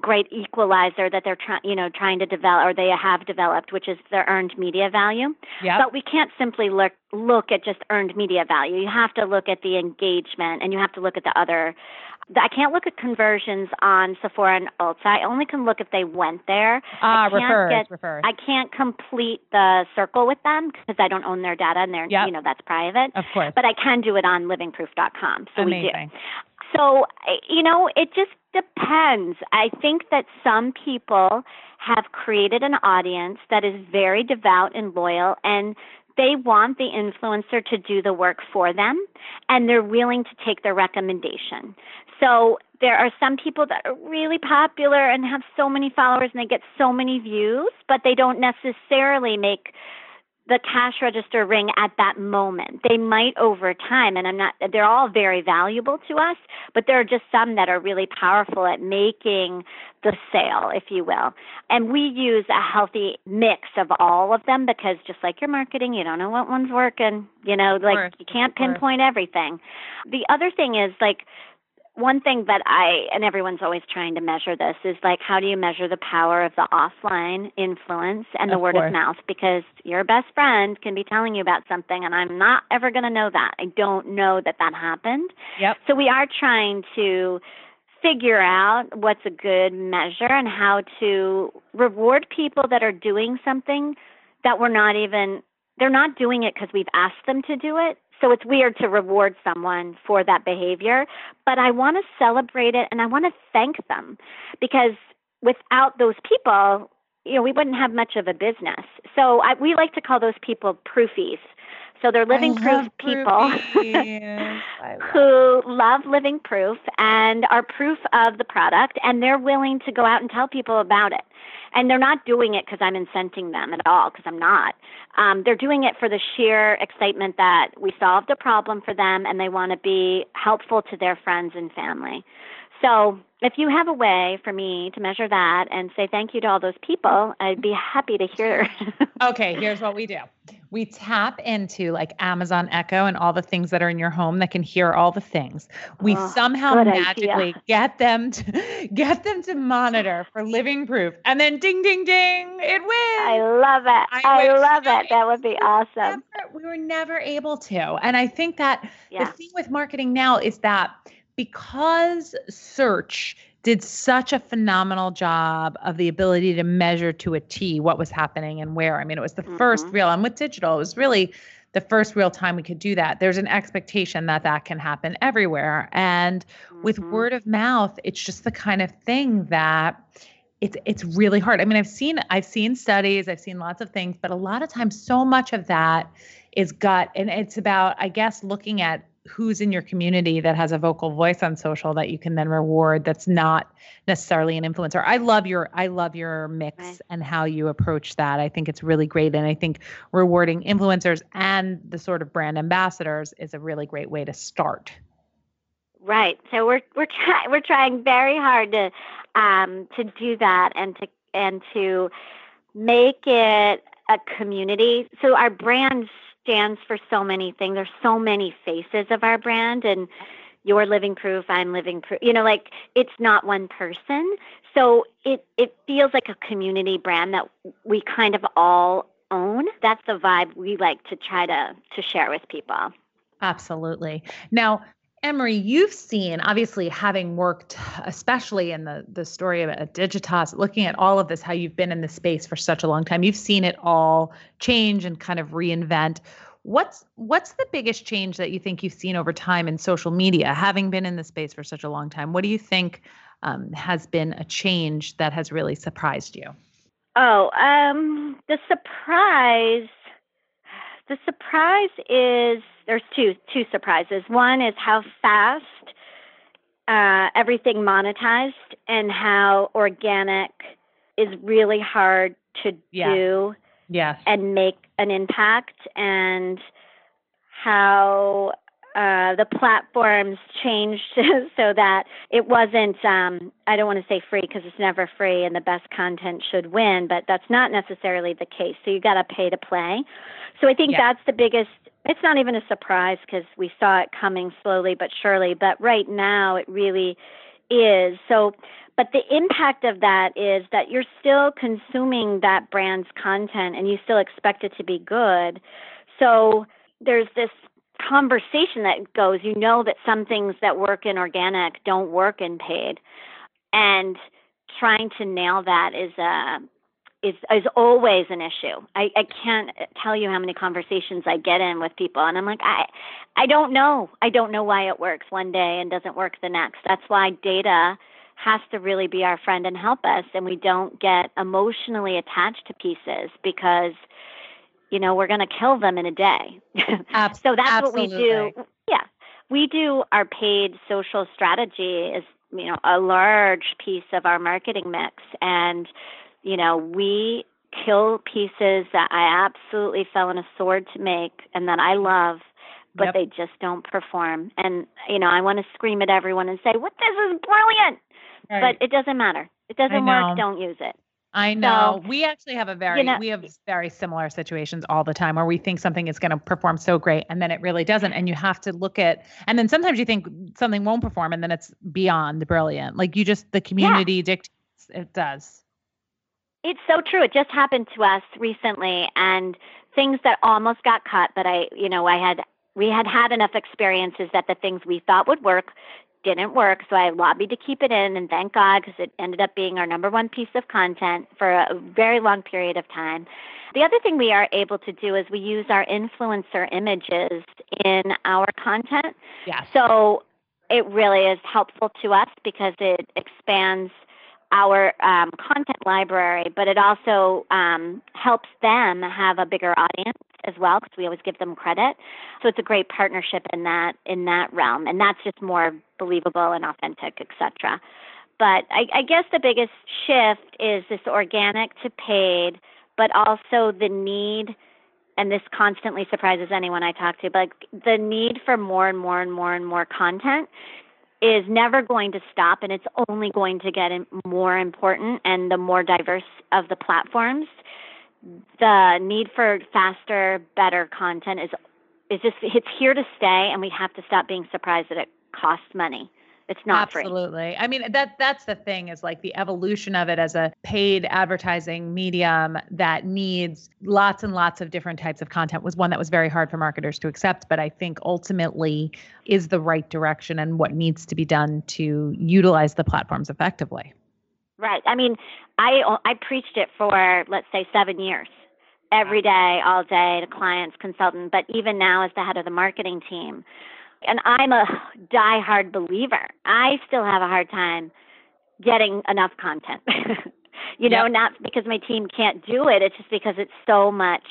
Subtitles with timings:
[0.00, 3.88] great equalizer that they're trying you know trying to develop or they have developed which
[3.88, 5.78] is their earned media value yep.
[5.78, 9.50] but we can't simply look look at just earned media value you have to look
[9.50, 11.74] at the engagement and you have to look at the other
[12.36, 15.04] I can't look at conversions on Sephora and Ulta.
[15.06, 16.80] I only can look if they went there.
[17.02, 18.22] Ah, uh, refers, get, refers.
[18.24, 22.06] I can't complete the circle with them because I don't own their data and they're,
[22.08, 22.26] yep.
[22.26, 23.10] you know, that's private.
[23.16, 23.52] Of course.
[23.54, 25.46] But I can do it on livingproof.com.
[25.56, 25.90] So Amazing.
[25.94, 26.76] we do.
[26.76, 27.06] So,
[27.48, 29.38] you know, it just depends.
[29.52, 31.42] I think that some people
[31.78, 35.74] have created an audience that is very devout and loyal and
[36.16, 39.04] they want the influencer to do the work for them
[39.48, 41.74] and they're willing to take their recommendation.
[42.20, 46.42] So there are some people that are really popular and have so many followers and
[46.42, 49.72] they get so many views, but they don't necessarily make
[50.48, 52.80] the cash register ring at that moment.
[52.88, 56.36] They might over time, and I'm not, they're all very valuable to us,
[56.74, 59.62] but there are just some that are really powerful at making
[60.02, 61.32] the sale, if you will.
[61.70, 65.94] And we use a healthy mix of all of them because just like your marketing,
[65.94, 67.28] you don't know what one's working.
[67.44, 69.60] You know, like you can't pinpoint everything.
[70.10, 71.18] The other thing is like,
[71.94, 75.46] one thing that I and everyone's always trying to measure this is like how do
[75.46, 78.86] you measure the power of the offline influence and the of word course.
[78.88, 82.62] of mouth because your best friend can be telling you about something and I'm not
[82.70, 83.52] ever going to know that.
[83.58, 85.30] I don't know that that happened.
[85.60, 85.76] Yep.
[85.86, 87.40] So we are trying to
[88.00, 93.94] figure out what's a good measure and how to reward people that are doing something
[94.44, 95.42] that we're not even
[95.78, 98.88] they're not doing it because we've asked them to do it so it's weird to
[98.88, 101.04] reward someone for that behavior,
[101.44, 104.16] but I want to celebrate it and I want to thank them
[104.60, 104.92] because
[105.42, 106.88] without those people,
[107.24, 108.84] you know, we wouldn't have much of a business.
[109.14, 111.38] So I, we like to call those people proofies.
[112.00, 113.50] So they're living proof people
[115.12, 120.04] who love living proof and are proof of the product, and they're willing to go
[120.04, 121.20] out and tell people about it.
[121.74, 124.74] And they're not doing it because I'm incenting them at all, because I'm not.
[125.16, 129.24] Um, they're doing it for the sheer excitement that we solved a problem for them
[129.24, 132.24] and they want to be helpful to their friends and family.
[132.82, 136.40] So if you have a way for me to measure that and say thank you
[136.42, 138.68] to all those people, I'd be happy to hear.
[139.22, 140.18] okay, here's what we do.
[140.70, 144.38] We tap into like Amazon Echo and all the things that are in your home
[144.38, 145.68] that can hear all the things.
[146.00, 147.62] We oh, somehow magically idea.
[147.66, 151.14] get them to get them to monitor for living proof.
[151.24, 152.90] And then ding ding ding, it wins.
[152.90, 154.08] I love it.
[154.12, 155.06] I, I love it.
[155.10, 156.22] That would be awesome.
[156.36, 157.98] Never, we were never able to.
[158.02, 159.24] And I think that yeah.
[159.24, 160.94] the thing with marketing now is that
[161.36, 167.78] because search did such a phenomenal job of the ability to measure to a T
[167.78, 169.00] what was happening and where.
[169.00, 169.56] I mean, it was the mm-hmm.
[169.56, 171.32] first real, and with digital, it was really
[171.72, 173.20] the first real time we could do that.
[173.20, 175.88] There's an expectation that that can happen everywhere.
[175.92, 176.82] And mm-hmm.
[176.82, 180.00] with word of mouth, it's just the kind of thing that
[180.60, 181.60] it's it's really hard.
[181.60, 184.62] I mean, I've seen I've seen studies, I've seen lots of things, but a lot
[184.62, 186.10] of times so much of that
[186.56, 190.72] is gut and it's about I guess looking at who's in your community that has
[190.72, 193.72] a vocal voice on social that you can then reward that's not
[194.08, 195.02] necessarily an influencer.
[195.04, 197.00] I love your I love your mix right.
[197.08, 198.40] and how you approach that.
[198.40, 199.78] I think it's really great and I think
[200.10, 204.92] rewarding influencers and the sort of brand ambassadors is a really great way to start.
[206.00, 206.40] Right.
[206.50, 208.90] So we're we're trying we're trying very hard to
[209.36, 212.10] um to do that and to and to
[212.74, 215.08] make it a community.
[215.20, 216.10] So our brands
[216.42, 217.74] stands for so many things.
[217.74, 220.08] There's so many faces of our brand and
[220.64, 222.20] you're living proof, I'm living proof.
[222.22, 224.36] You know, like it's not one person.
[224.74, 227.48] So it it feels like a community brand that
[227.84, 229.64] we kind of all own.
[229.82, 232.92] That's the vibe we like to try to to share with people.
[233.40, 234.22] Absolutely.
[234.52, 234.82] Now,
[235.22, 240.98] Emery, you've seen obviously having worked, especially in the the story of Digitas, looking at
[240.98, 243.22] all of this, how you've been in the space for such a long time.
[243.22, 246.18] You've seen it all change and kind of reinvent.
[246.62, 250.54] What's what's the biggest change that you think you've seen over time in social media,
[250.54, 252.32] having been in the space for such a long time?
[252.32, 253.02] What do you think
[253.44, 256.50] um, has been a change that has really surprised you?
[257.14, 259.88] Oh, um, the surprise.
[261.08, 264.22] The surprise is there's two two surprises.
[264.28, 265.64] One is how fast
[266.88, 268.52] uh, everything monetized
[268.88, 270.50] and how organic
[271.16, 273.14] is really hard to Yeah.
[273.14, 273.54] do
[273.88, 274.20] Yes.
[274.26, 276.58] and make an impact and
[277.62, 278.52] how
[278.94, 281.02] uh, the platforms changed
[281.56, 285.44] so that it wasn't um, i don't want to say free because it's never free
[285.44, 289.14] and the best content should win but that's not necessarily the case so you got
[289.14, 290.02] to pay to play
[290.60, 290.98] so i think Yeah.
[291.14, 291.70] that's the biggest
[292.04, 296.08] it's not even a surprise because we saw it coming slowly but surely but right
[296.08, 297.16] now it really
[297.70, 298.52] is so
[298.96, 303.98] but the impact of that is that you're still consuming that brand's content and you
[304.04, 305.60] still expect it to be good.
[306.18, 306.66] So
[307.00, 307.50] there's this
[308.06, 312.58] conversation that goes, you know, that some things that work in organic don't work in
[312.58, 313.00] paid.
[313.72, 314.16] And
[314.78, 316.58] trying to nail that is a
[317.22, 318.80] is is always an issue.
[318.96, 319.70] I, I can't
[320.02, 322.86] tell you how many conversations I get in with people and I'm like, I
[323.36, 324.10] I don't know.
[324.20, 326.78] I don't know why it works one day and doesn't work the next.
[326.86, 327.96] That's why data
[328.34, 332.66] has to really be our friend and help us and we don't get emotionally attached
[332.66, 333.92] to pieces because
[334.90, 336.60] you know we're going to kill them in a day
[337.12, 338.50] Ab- so that's what we do
[338.88, 339.02] yeah
[339.48, 344.90] we do our paid social strategy is you know a large piece of our marketing
[344.90, 345.86] mix and
[346.42, 347.44] you know we
[347.84, 352.38] kill pieces that i absolutely fell on a sword to make and that i love
[352.94, 353.14] but Yep.
[353.14, 356.72] they just don't perform and you know i want to scream at everyone and say
[356.76, 357.98] what this is brilliant
[358.50, 358.76] Right.
[358.78, 359.48] but it doesn't matter.
[359.70, 360.36] It doesn't work.
[360.36, 360.94] Don't use it.
[361.32, 362.02] I know.
[362.06, 365.46] we actually have a very know- we have very similar situations all the time where
[365.46, 368.28] we think something is going to perform so great and then it really doesn't and
[368.28, 370.26] you have to look at and then sometimes you think
[370.58, 372.96] something won't perform and then it's beyond brilliant.
[372.96, 374.50] Like you just the community dictates
[374.90, 375.61] it does.
[376.64, 377.22] It's so true.
[377.22, 379.56] It just happened to us recently, and
[379.94, 381.30] things that almost got cut.
[381.34, 382.44] But I, you know, I had
[382.74, 385.72] we had had enough experiences that the things we thought would work
[386.24, 386.84] didn't work.
[386.88, 389.78] So I lobbied to keep it in, and thank God because it ended up being
[389.78, 393.26] our number one piece of content for a very long period of time.
[393.74, 397.42] The other thing we are able to do is we use our influencer images
[397.84, 399.16] in our content.
[399.46, 399.66] Yes.
[399.72, 400.22] So
[400.70, 403.90] it really is helpful to us because it expands
[404.52, 410.54] our um, content library, but it also um, helps them have a bigger audience as
[410.58, 411.96] well because we always give them credit.
[412.42, 416.52] So it's a great partnership in that in that realm, and that's just more believable
[416.52, 417.80] and authentic, etc.
[418.38, 419.72] But I, I guess the biggest
[420.06, 422.60] shift is this organic to paid,
[422.96, 424.54] but also the need
[425.18, 427.50] and this constantly surprises anyone I talk to, but
[427.84, 430.48] the need for more and more and more and more content
[431.22, 433.92] is never going to stop and it's only going to get
[434.26, 437.46] more important and the more diverse of the platforms.
[438.58, 441.50] The need for faster better content is
[442.10, 445.08] is just it's here to stay and we have to stop being surprised that it
[445.32, 446.10] costs money
[446.52, 447.56] it's not free Absolutely.
[447.56, 451.06] I mean that that's the thing is like the evolution of it as a paid
[451.08, 455.98] advertising medium that needs lots and lots of different types of content was one that
[455.98, 458.92] was very hard for marketers to accept, but I think ultimately
[459.24, 463.94] is the right direction and what needs to be done to utilize the platforms effectively.
[464.58, 464.82] Right.
[464.84, 465.16] I mean,
[465.58, 468.28] I I preached it for let's say seven years,
[468.92, 471.32] every day, all day to clients, consultant.
[471.32, 473.44] But even now, as the head of the marketing team,
[474.06, 474.64] and I'm a
[475.12, 476.28] diehard believer.
[476.44, 477.90] I still have a hard time
[478.62, 479.82] getting enough content.
[480.78, 481.12] you know, Yep.
[481.12, 482.82] not because my team can't do it.
[482.82, 484.24] It's just because it's so much.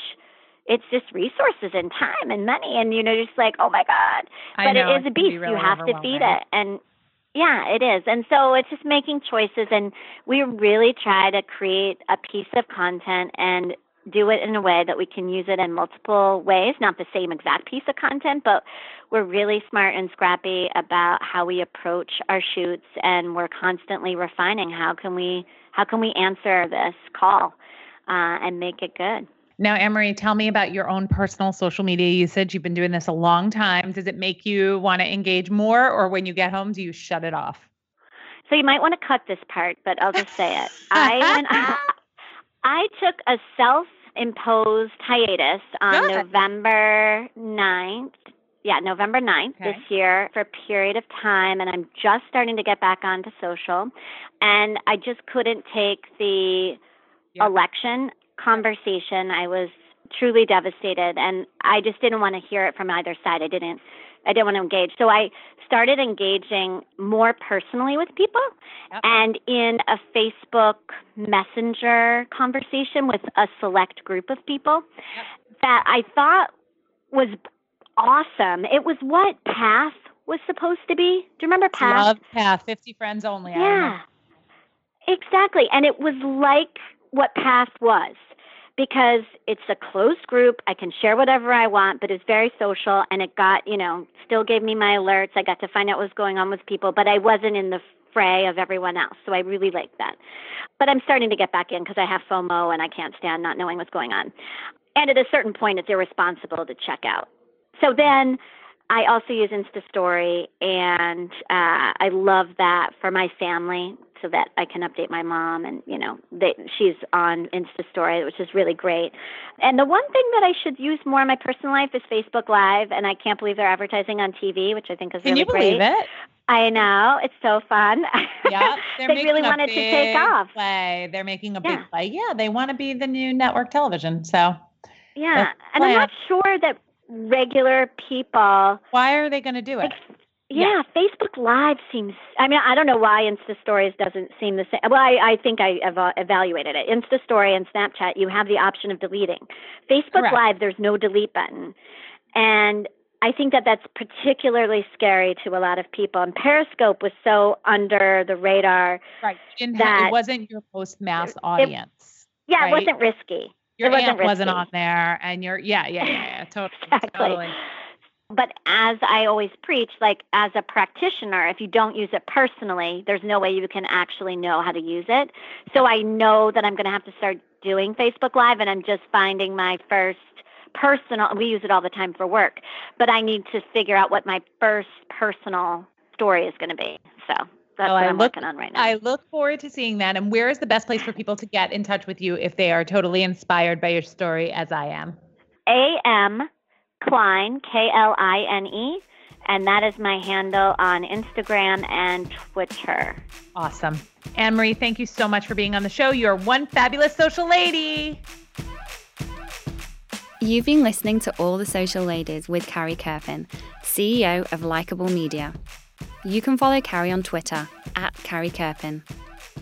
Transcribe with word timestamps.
It's 0.65 0.83
just 0.91 1.05
resources 1.11 1.71
and 1.73 1.91
time 1.91 2.29
and 2.31 2.45
money, 2.45 2.77
and 2.77 2.93
you 2.93 3.03
know, 3.03 3.15
just 3.15 3.37
like, 3.37 3.55
oh 3.59 3.69
my 3.69 3.83
god 3.85 4.29
but 4.57 4.73
know, 4.73 4.93
it 4.95 4.99
is 5.01 5.05
a 5.07 5.11
be 5.11 5.23
beast. 5.29 5.41
really 5.41 5.53
you 5.53 5.57
have 5.57 5.79
to 5.85 5.93
feed 6.01 6.21
it, 6.21 6.43
and 6.53 6.79
yeah, 7.33 7.67
it 7.67 7.81
is. 7.81 8.03
And 8.07 8.25
so 8.29 8.53
it's 8.53 8.69
just 8.69 8.85
making 8.85 9.21
choices, 9.29 9.67
and 9.71 9.91
we 10.25 10.43
really 10.43 10.93
try 10.93 11.31
to 11.31 11.41
create 11.41 11.97
a 12.09 12.17
piece 12.17 12.47
of 12.55 12.67
content 12.67 13.31
and 13.37 13.75
do 14.09 14.29
it 14.29 14.41
in 14.41 14.55
a 14.55 14.61
way 14.61 14.83
that 14.85 14.97
we 14.97 15.05
can 15.05 15.29
use 15.29 15.45
it 15.47 15.59
in 15.59 15.73
multiple 15.73 16.41
ways. 16.41 16.75
Not 16.81 16.97
the 16.97 17.05
same 17.13 17.31
exact 17.31 17.69
piece 17.69 17.83
of 17.87 17.95
content, 17.95 18.43
but 18.43 18.63
we're 19.11 19.23
really 19.23 19.63
smart 19.69 19.95
and 19.95 20.09
scrappy 20.11 20.69
about 20.75 21.19
how 21.21 21.45
we 21.45 21.61
approach 21.61 22.13
our 22.29 22.41
shoots, 22.41 22.85
and 23.03 23.35
we're 23.35 23.47
constantly 23.47 24.15
refining 24.15 24.69
how 24.71 24.93
can 24.93 25.15
we 25.15 25.45
how 25.71 25.85
can 25.85 25.99
we 25.99 26.11
answer 26.13 26.67
this 26.67 26.95
call 27.13 27.53
uh, 28.07 28.37
and 28.41 28.59
make 28.59 28.81
it 28.81 28.95
good. 28.97 29.27
Now, 29.57 29.75
Anne-Marie, 29.75 30.15
tell 30.15 30.33
me 30.33 30.47
about 30.47 30.73
your 30.73 30.89
own 30.89 31.07
personal 31.07 31.53
social 31.53 31.83
media 31.83 32.09
usage. 32.09 32.53
You've 32.53 32.63
been 32.63 32.73
doing 32.73 32.91
this 32.91 33.07
a 33.07 33.11
long 33.11 33.51
time. 33.51 33.91
Does 33.91 34.07
it 34.07 34.17
make 34.17 34.45
you 34.45 34.79
want 34.79 35.01
to 35.01 35.07
engage 35.13 35.51
more, 35.51 35.89
or 35.89 36.09
when 36.09 36.25
you 36.25 36.33
get 36.33 36.51
home, 36.51 36.71
do 36.71 36.81
you 36.81 36.91
shut 36.91 37.23
it 37.23 37.33
off? 37.33 37.69
So 38.49 38.55
you 38.55 38.63
might 38.63 38.81
want 38.81 38.99
to 38.99 39.07
cut 39.07 39.21
this 39.27 39.37
part, 39.47 39.77
but 39.85 40.01
I'll 40.01 40.11
just 40.11 40.35
say 40.35 40.57
it. 40.57 40.71
I 40.89 41.19
went, 41.35 41.47
I 42.63 42.87
took 42.99 43.15
a 43.27 43.37
self-imposed 43.57 44.91
hiatus 44.99 45.61
on 45.81 46.01
Good. 46.01 46.15
November 46.15 47.27
9th. 47.37 48.11
Yeah, 48.63 48.79
November 48.79 49.19
9th 49.19 49.55
Okay. 49.59 49.71
this 49.71 49.81
year 49.89 50.29
for 50.33 50.41
a 50.41 50.45
period 50.67 50.95
of 50.95 51.03
time 51.21 51.61
and 51.61 51.69
I'm 51.69 51.89
just 51.99 52.23
starting 52.29 52.55
to 52.57 52.63
get 52.63 52.79
back 52.79 52.99
onto 53.03 53.31
social 53.41 53.89
and 54.41 54.79
I 54.85 54.97
just 54.97 55.25
couldn't 55.25 55.65
take 55.73 56.05
the 56.19 56.77
Yep. 57.33 57.47
election 57.47 58.11
conversation. 58.37 59.31
I 59.31 59.47
was 59.47 59.69
truly 60.19 60.45
devastated 60.45 61.17
and 61.17 61.47
I 61.61 61.81
just 61.81 61.99
didn't 62.01 62.19
want 62.19 62.35
to 62.35 62.41
hear 62.41 62.67
it 62.67 62.75
from 62.75 62.91
either 62.91 63.15
side. 63.23 63.41
I 63.41 63.47
didn't 63.47 63.81
I 64.25 64.33
didn't 64.33 64.45
want 64.45 64.55
to 64.55 64.61
engage. 64.61 64.91
So 64.97 65.09
I 65.09 65.29
started 65.65 65.99
engaging 65.99 66.81
more 66.97 67.33
personally 67.33 67.97
with 67.97 68.09
people 68.15 68.41
Yep. 68.91 69.01
and 69.03 69.39
in 69.47 69.77
a 69.87 69.97
Facebook 70.15 70.75
Messenger 71.15 72.27
conversation 72.35 73.07
with 73.07 73.21
a 73.37 73.47
select 73.59 74.03
group 74.03 74.29
of 74.29 74.37
people 74.45 74.83
that 75.61 75.83
I 75.85 76.03
thought 76.13 76.51
was 77.11 77.29
awesome. 77.97 78.65
It 78.65 78.83
was 78.83 78.97
what 79.01 79.41
Path 79.45 79.93
was 80.27 80.39
supposed 80.45 80.81
to 80.89 80.95
be. 80.95 81.21
Do 81.39 81.45
you 81.45 81.47
remember 81.47 81.69
Path? 81.69 82.05
Love 82.05 82.19
Path, 82.33 82.63
50 82.65 82.93
friends 82.93 83.23
only. 83.25 83.51
Yeah, 83.51 83.99
exactly. 85.07 85.67
And 85.71 85.85
it 85.85 85.99
was 85.99 86.15
like 86.23 86.79
what 87.11 87.33
Path 87.35 87.69
was 87.79 88.15
because 88.81 89.21
it's 89.45 89.61
a 89.69 89.75
closed 89.75 90.25
group. 90.25 90.59
I 90.65 90.73
can 90.73 90.91
share 91.01 91.15
whatever 91.15 91.53
I 91.53 91.67
want, 91.67 92.01
but 92.01 92.09
it's 92.09 92.23
very 92.25 92.51
social. 92.57 93.03
And 93.11 93.21
it 93.21 93.35
got, 93.35 93.67
you 93.67 93.77
know, 93.77 94.07
still 94.25 94.43
gave 94.43 94.63
me 94.63 94.73
my 94.73 94.95
alerts. 94.95 95.29
I 95.35 95.43
got 95.43 95.59
to 95.59 95.67
find 95.67 95.87
out 95.87 95.97
what 95.99 96.05
was 96.05 96.13
going 96.15 96.39
on 96.39 96.49
with 96.49 96.65
people, 96.65 96.91
but 96.91 97.07
I 97.07 97.19
wasn't 97.19 97.55
in 97.55 97.69
the 97.69 97.79
fray 98.11 98.47
of 98.47 98.57
everyone 98.57 98.97
else. 98.97 99.15
So 99.23 99.33
I 99.33 99.39
really 99.39 99.69
liked 99.69 99.99
that. 99.99 100.15
But 100.79 100.89
I'm 100.89 100.99
starting 101.03 101.29
to 101.29 101.35
get 101.35 101.51
back 101.51 101.71
in 101.71 101.83
because 101.83 101.99
I 101.99 102.05
have 102.05 102.21
FOMO 102.27 102.73
and 102.73 102.81
I 102.81 102.87
can't 102.87 103.13
stand 103.19 103.43
not 103.43 103.55
knowing 103.55 103.77
what's 103.77 103.91
going 103.91 104.13
on. 104.13 104.33
And 104.95 105.11
at 105.11 105.17
a 105.17 105.25
certain 105.29 105.53
point, 105.53 105.77
it's 105.77 105.87
irresponsible 105.87 106.65
to 106.65 106.73
check 106.73 107.01
out. 107.05 107.29
So 107.79 107.93
then 107.95 108.39
I 108.91 109.05
also 109.05 109.31
use 109.31 109.49
Insta 109.51 109.81
Story, 109.87 110.49
and 110.59 111.31
uh, 111.49 111.95
I 111.97 112.09
love 112.11 112.47
that 112.57 112.89
for 112.99 113.09
my 113.09 113.29
family 113.39 113.95
so 114.21 114.27
that 114.27 114.49
I 114.57 114.65
can 114.65 114.81
update 114.81 115.09
my 115.09 115.23
mom. 115.23 115.63
And, 115.63 115.81
you 115.85 115.97
know, 115.97 116.19
they, 116.29 116.53
she's 116.77 116.95
on 117.13 117.47
Insta 117.53 117.89
Story, 117.89 118.25
which 118.25 118.37
is 118.37 118.49
really 118.53 118.73
great. 118.73 119.13
And 119.61 119.79
the 119.79 119.85
one 119.85 120.03
thing 120.11 120.23
that 120.33 120.43
I 120.43 120.51
should 120.61 120.77
use 120.77 120.99
more 121.05 121.21
in 121.21 121.27
my 121.29 121.37
personal 121.37 121.71
life 121.71 121.91
is 121.93 122.01
Facebook 122.11 122.49
Live, 122.49 122.91
and 122.91 123.07
I 123.07 123.15
can't 123.15 123.39
believe 123.39 123.55
they're 123.55 123.65
advertising 123.65 124.19
on 124.19 124.33
TV, 124.33 124.75
which 124.75 124.87
I 124.89 124.95
think 124.95 125.15
is 125.15 125.21
Can 125.21 125.35
really 125.35 125.39
you 125.39 125.45
believe 125.45 125.77
great. 125.77 125.93
it? 125.93 126.07
I 126.49 126.69
know. 126.69 127.17
It's 127.23 127.33
so 127.41 127.61
fun. 127.69 128.03
Yeah, 128.49 128.75
they're 128.97 129.07
they 129.07 129.23
really 129.23 129.41
wanted 129.41 129.67
to 129.67 129.73
take 129.73 130.17
off. 130.17 130.49
Play. 130.53 131.07
They're 131.13 131.23
making 131.23 131.55
a 131.55 131.61
big 131.61 131.79
play. 131.89 132.11
Yeah, 132.11 132.33
they 132.35 132.49
want 132.49 132.69
to 132.69 132.75
be 132.75 132.93
the 132.93 133.07
new 133.07 133.33
network 133.33 133.71
television. 133.71 134.25
So 134.25 134.57
Yeah. 135.15 135.53
And 135.73 135.83
I'm 135.85 135.93
not 135.93 136.09
sure 136.27 136.59
that 136.59 136.77
regular 137.11 137.91
people 138.09 138.79
why 138.91 139.15
are 139.15 139.29
they 139.29 139.41
going 139.41 139.55
to 139.55 139.61
do 139.61 139.79
it? 139.79 139.83
Like, 139.83 140.17
yeah, 140.49 140.81
Facebook 140.95 141.37
Live 141.37 141.77
seems. 141.91 142.13
I 142.37 142.47
mean, 142.49 142.59
I 142.65 142.75
don't 142.75 142.85
know 142.85 142.97
why 142.97 143.21
Insta 143.21 143.55
Stories 143.61 143.93
doesn't 143.97 144.31
seem 144.37 144.57
the 144.57 144.65
same. 144.69 144.81
Well, 144.89 144.99
I, 144.99 145.17
I 145.33 145.37
think 145.41 145.61
I 145.61 145.79
eva- 145.87 146.13
evaluated 146.17 146.75
it. 146.75 146.87
Insta 146.89 147.23
Story 147.23 147.55
and 147.55 147.65
Snapchat, 147.73 148.13
you 148.17 148.27
have 148.27 148.47
the 148.47 148.57
option 148.57 148.91
of 148.91 148.99
deleting. 148.99 149.39
Facebook 149.89 150.11
Correct. 150.11 150.33
Live, 150.33 150.59
there's 150.59 150.75
no 150.77 150.97
delete 150.97 151.31
button, 151.33 151.73
and 152.35 152.89
I 153.21 153.31
think 153.31 153.53
that 153.53 153.63
that's 153.65 153.85
particularly 153.95 154.85
scary 154.93 155.35
to 155.43 155.51
a 155.51 155.59
lot 155.59 155.79
of 155.79 155.89
people. 155.91 156.21
And 156.21 156.33
Periscope 156.35 157.01
was 157.01 157.11
so 157.23 157.59
under 157.65 158.25
the 158.27 158.35
radar. 158.35 158.99
Right. 159.23 159.37
Have, 159.59 159.77
that- 159.77 160.07
it 160.07 160.11
wasn't 160.11 160.49
your 160.49 160.61
post 160.73 160.99
mass 160.99 161.33
audience. 161.43 162.27
Yeah, 162.47 162.57
Right. 162.63 162.67
it 162.67 162.87
wasn't 162.87 162.99
risky. 162.99 163.53
Your 163.81 163.89
wasn't 163.89 164.23
wasn't 164.23 164.49
on 164.51 164.67
there, 164.71 165.19
and 165.23 165.43
your 165.43 165.57
yeah, 165.57 165.87
yeah, 165.87 166.05
yeah, 166.05 166.11
yeah 166.11 166.43
totally, 166.51 166.77
Exactly. 166.83 167.09
totally. 167.17 167.49
But 168.29 168.53
as 168.67 168.97
I 169.01 169.25
always 169.25 169.49
preach, 169.63 169.89
like 169.99 170.21
as 170.33 170.51
a 170.53 170.61
practitioner, 170.61 171.47
if 171.47 171.59
you 171.59 171.65
don't 171.65 171.95
use 171.95 172.09
it 172.13 172.23
personally, 172.27 173.03
there's 173.07 173.23
no 173.23 173.39
way 173.39 173.49
you 173.49 173.67
can 173.67 173.85
actually 173.89 174.35
know 174.35 174.61
how 174.61 174.71
to 174.71 174.79
use 174.79 175.05
it. 175.09 175.31
So 175.73 175.87
I 175.87 176.03
know 176.03 176.51
that 176.51 176.63
I'm 176.63 176.75
going 176.75 176.85
to 176.85 176.91
have 176.91 177.03
to 177.05 177.13
start 177.17 177.39
doing 177.63 177.95
Facebook 177.95 178.35
Live, 178.35 178.59
and 178.59 178.69
I'm 178.69 178.83
just 178.83 179.01
finding 179.11 179.55
my 179.55 179.79
first 179.89 180.19
personal. 180.75 181.29
We 181.35 181.45
use 181.45 181.61
it 181.63 181.71
all 181.71 181.81
the 181.81 181.89
time 181.89 182.13
for 182.13 182.27
work, 182.27 182.61
but 182.99 183.09
I 183.09 183.19
need 183.21 183.45
to 183.51 183.61
figure 183.73 183.95
out 183.95 184.11
what 184.11 184.27
my 184.27 184.41
first 184.59 184.89
personal 185.09 185.87
story 186.13 186.45
is 186.45 186.53
going 186.59 186.69
to 186.69 186.75
be. 186.75 186.99
So 187.25 187.33
that's 187.81 187.89
Well, 187.89 187.95
what 187.95 188.03
I 188.03 188.07
I'm 188.09 188.17
look- 188.17 188.35
working 188.35 188.43
on 188.43 188.55
right 188.57 188.71
now. 188.71 188.81
I 188.81 188.93
look 188.95 189.27
forward 189.29 189.59
to 189.61 189.69
seeing 189.69 189.97
that. 189.97 190.15
And 190.15 190.31
where 190.31 190.49
is 190.49 190.59
the 190.59 190.65
best 190.65 190.85
place 190.87 191.01
for 191.01 191.11
people 191.13 191.35
to 191.35 191.45
get 191.45 191.71
in 191.71 191.83
touch 191.83 192.05
with 192.07 192.21
you 192.21 192.35
if 192.35 192.55
they 192.55 192.71
are 192.71 192.83
totally 192.85 193.23
inspired 193.23 193.81
by 193.81 193.89
your 193.89 194.01
story, 194.01 194.51
as 194.51 194.71
I 194.71 194.85
am? 194.87 195.17
A 195.67 195.95
M 196.05 196.49
Klein, 197.03 197.59
K 197.61 197.87
L 197.93 198.15
I 198.17 198.45
N 198.49 198.67
E, 198.67 198.99
and 199.47 199.65
that 199.65 199.83
is 199.83 199.97
my 199.97 200.19
handle 200.19 200.75
on 200.79 201.03
Instagram 201.03 201.89
and 201.89 202.29
Twitter. 202.53 203.15
Awesome. 203.55 203.99
Anne 204.35 204.55
Marie, 204.55 204.73
thank 204.75 204.99
you 204.99 205.05
so 205.05 205.27
much 205.27 205.47
for 205.47 205.55
being 205.55 205.75
on 205.75 205.83
the 205.83 205.89
show. 205.89 206.11
You're 206.11 206.35
one 206.35 206.67
fabulous 206.67 207.15
social 207.15 207.47
lady. 207.49 208.21
You've 210.43 210.65
been 210.65 210.81
listening 210.83 211.19
to 211.21 211.33
All 211.39 211.57
the 211.57 211.65
Social 211.67 212.03
Ladies 212.03 212.49
with 212.49 212.65
Carrie 212.65 212.95
Kerpen, 212.95 213.45
CEO 213.83 214.51
of 214.51 214.63
Likeable 214.63 215.09
Media. 215.09 215.53
You 216.23 216.41
can 216.41 216.57
follow 216.57 216.81
Carrie 216.81 217.11
on 217.11 217.23
Twitter 217.23 217.67
at 217.95 218.13
Carrie 218.15 218.49
Kerpen. 218.49 219.03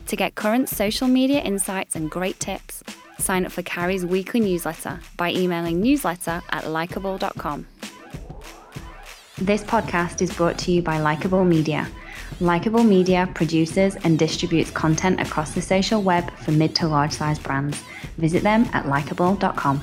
To 0.08 0.16
get 0.16 0.36
current 0.36 0.70
social 0.70 1.08
media 1.08 1.42
insights 1.42 1.96
and 1.96 2.10
great 2.10 2.40
tips, 2.40 2.84
sign 3.18 3.46
up 3.46 3.52
for 3.52 3.62
Carrie's 3.62 4.06
weekly 4.06 4.40
newsletter 4.40 5.00
by 5.18 5.32
emailing 5.32 5.82
newsletter 5.82 6.42
at 6.50 6.68
likeable.com. 6.68 7.68
This 9.38 9.64
podcast 9.64 10.22
is 10.22 10.34
brought 10.34 10.58
to 10.60 10.72
you 10.72 10.82
by 10.82 11.00
Likeable 11.00 11.46
Media. 11.46 11.88
Likeable 12.42 12.84
Media 12.84 13.30
produces 13.34 13.96
and 14.04 14.20
distributes 14.20 14.72
content 14.72 15.22
across 15.22 15.54
the 15.54 15.62
social 15.62 16.02
web 16.02 16.30
for 16.40 16.52
mid 16.52 16.76
to 16.76 16.88
large 16.88 17.14
size 17.14 17.40
brands. 17.40 17.82
Visit 18.18 18.44
them 18.44 18.68
at 18.74 18.88
likeable.com. 18.88 19.82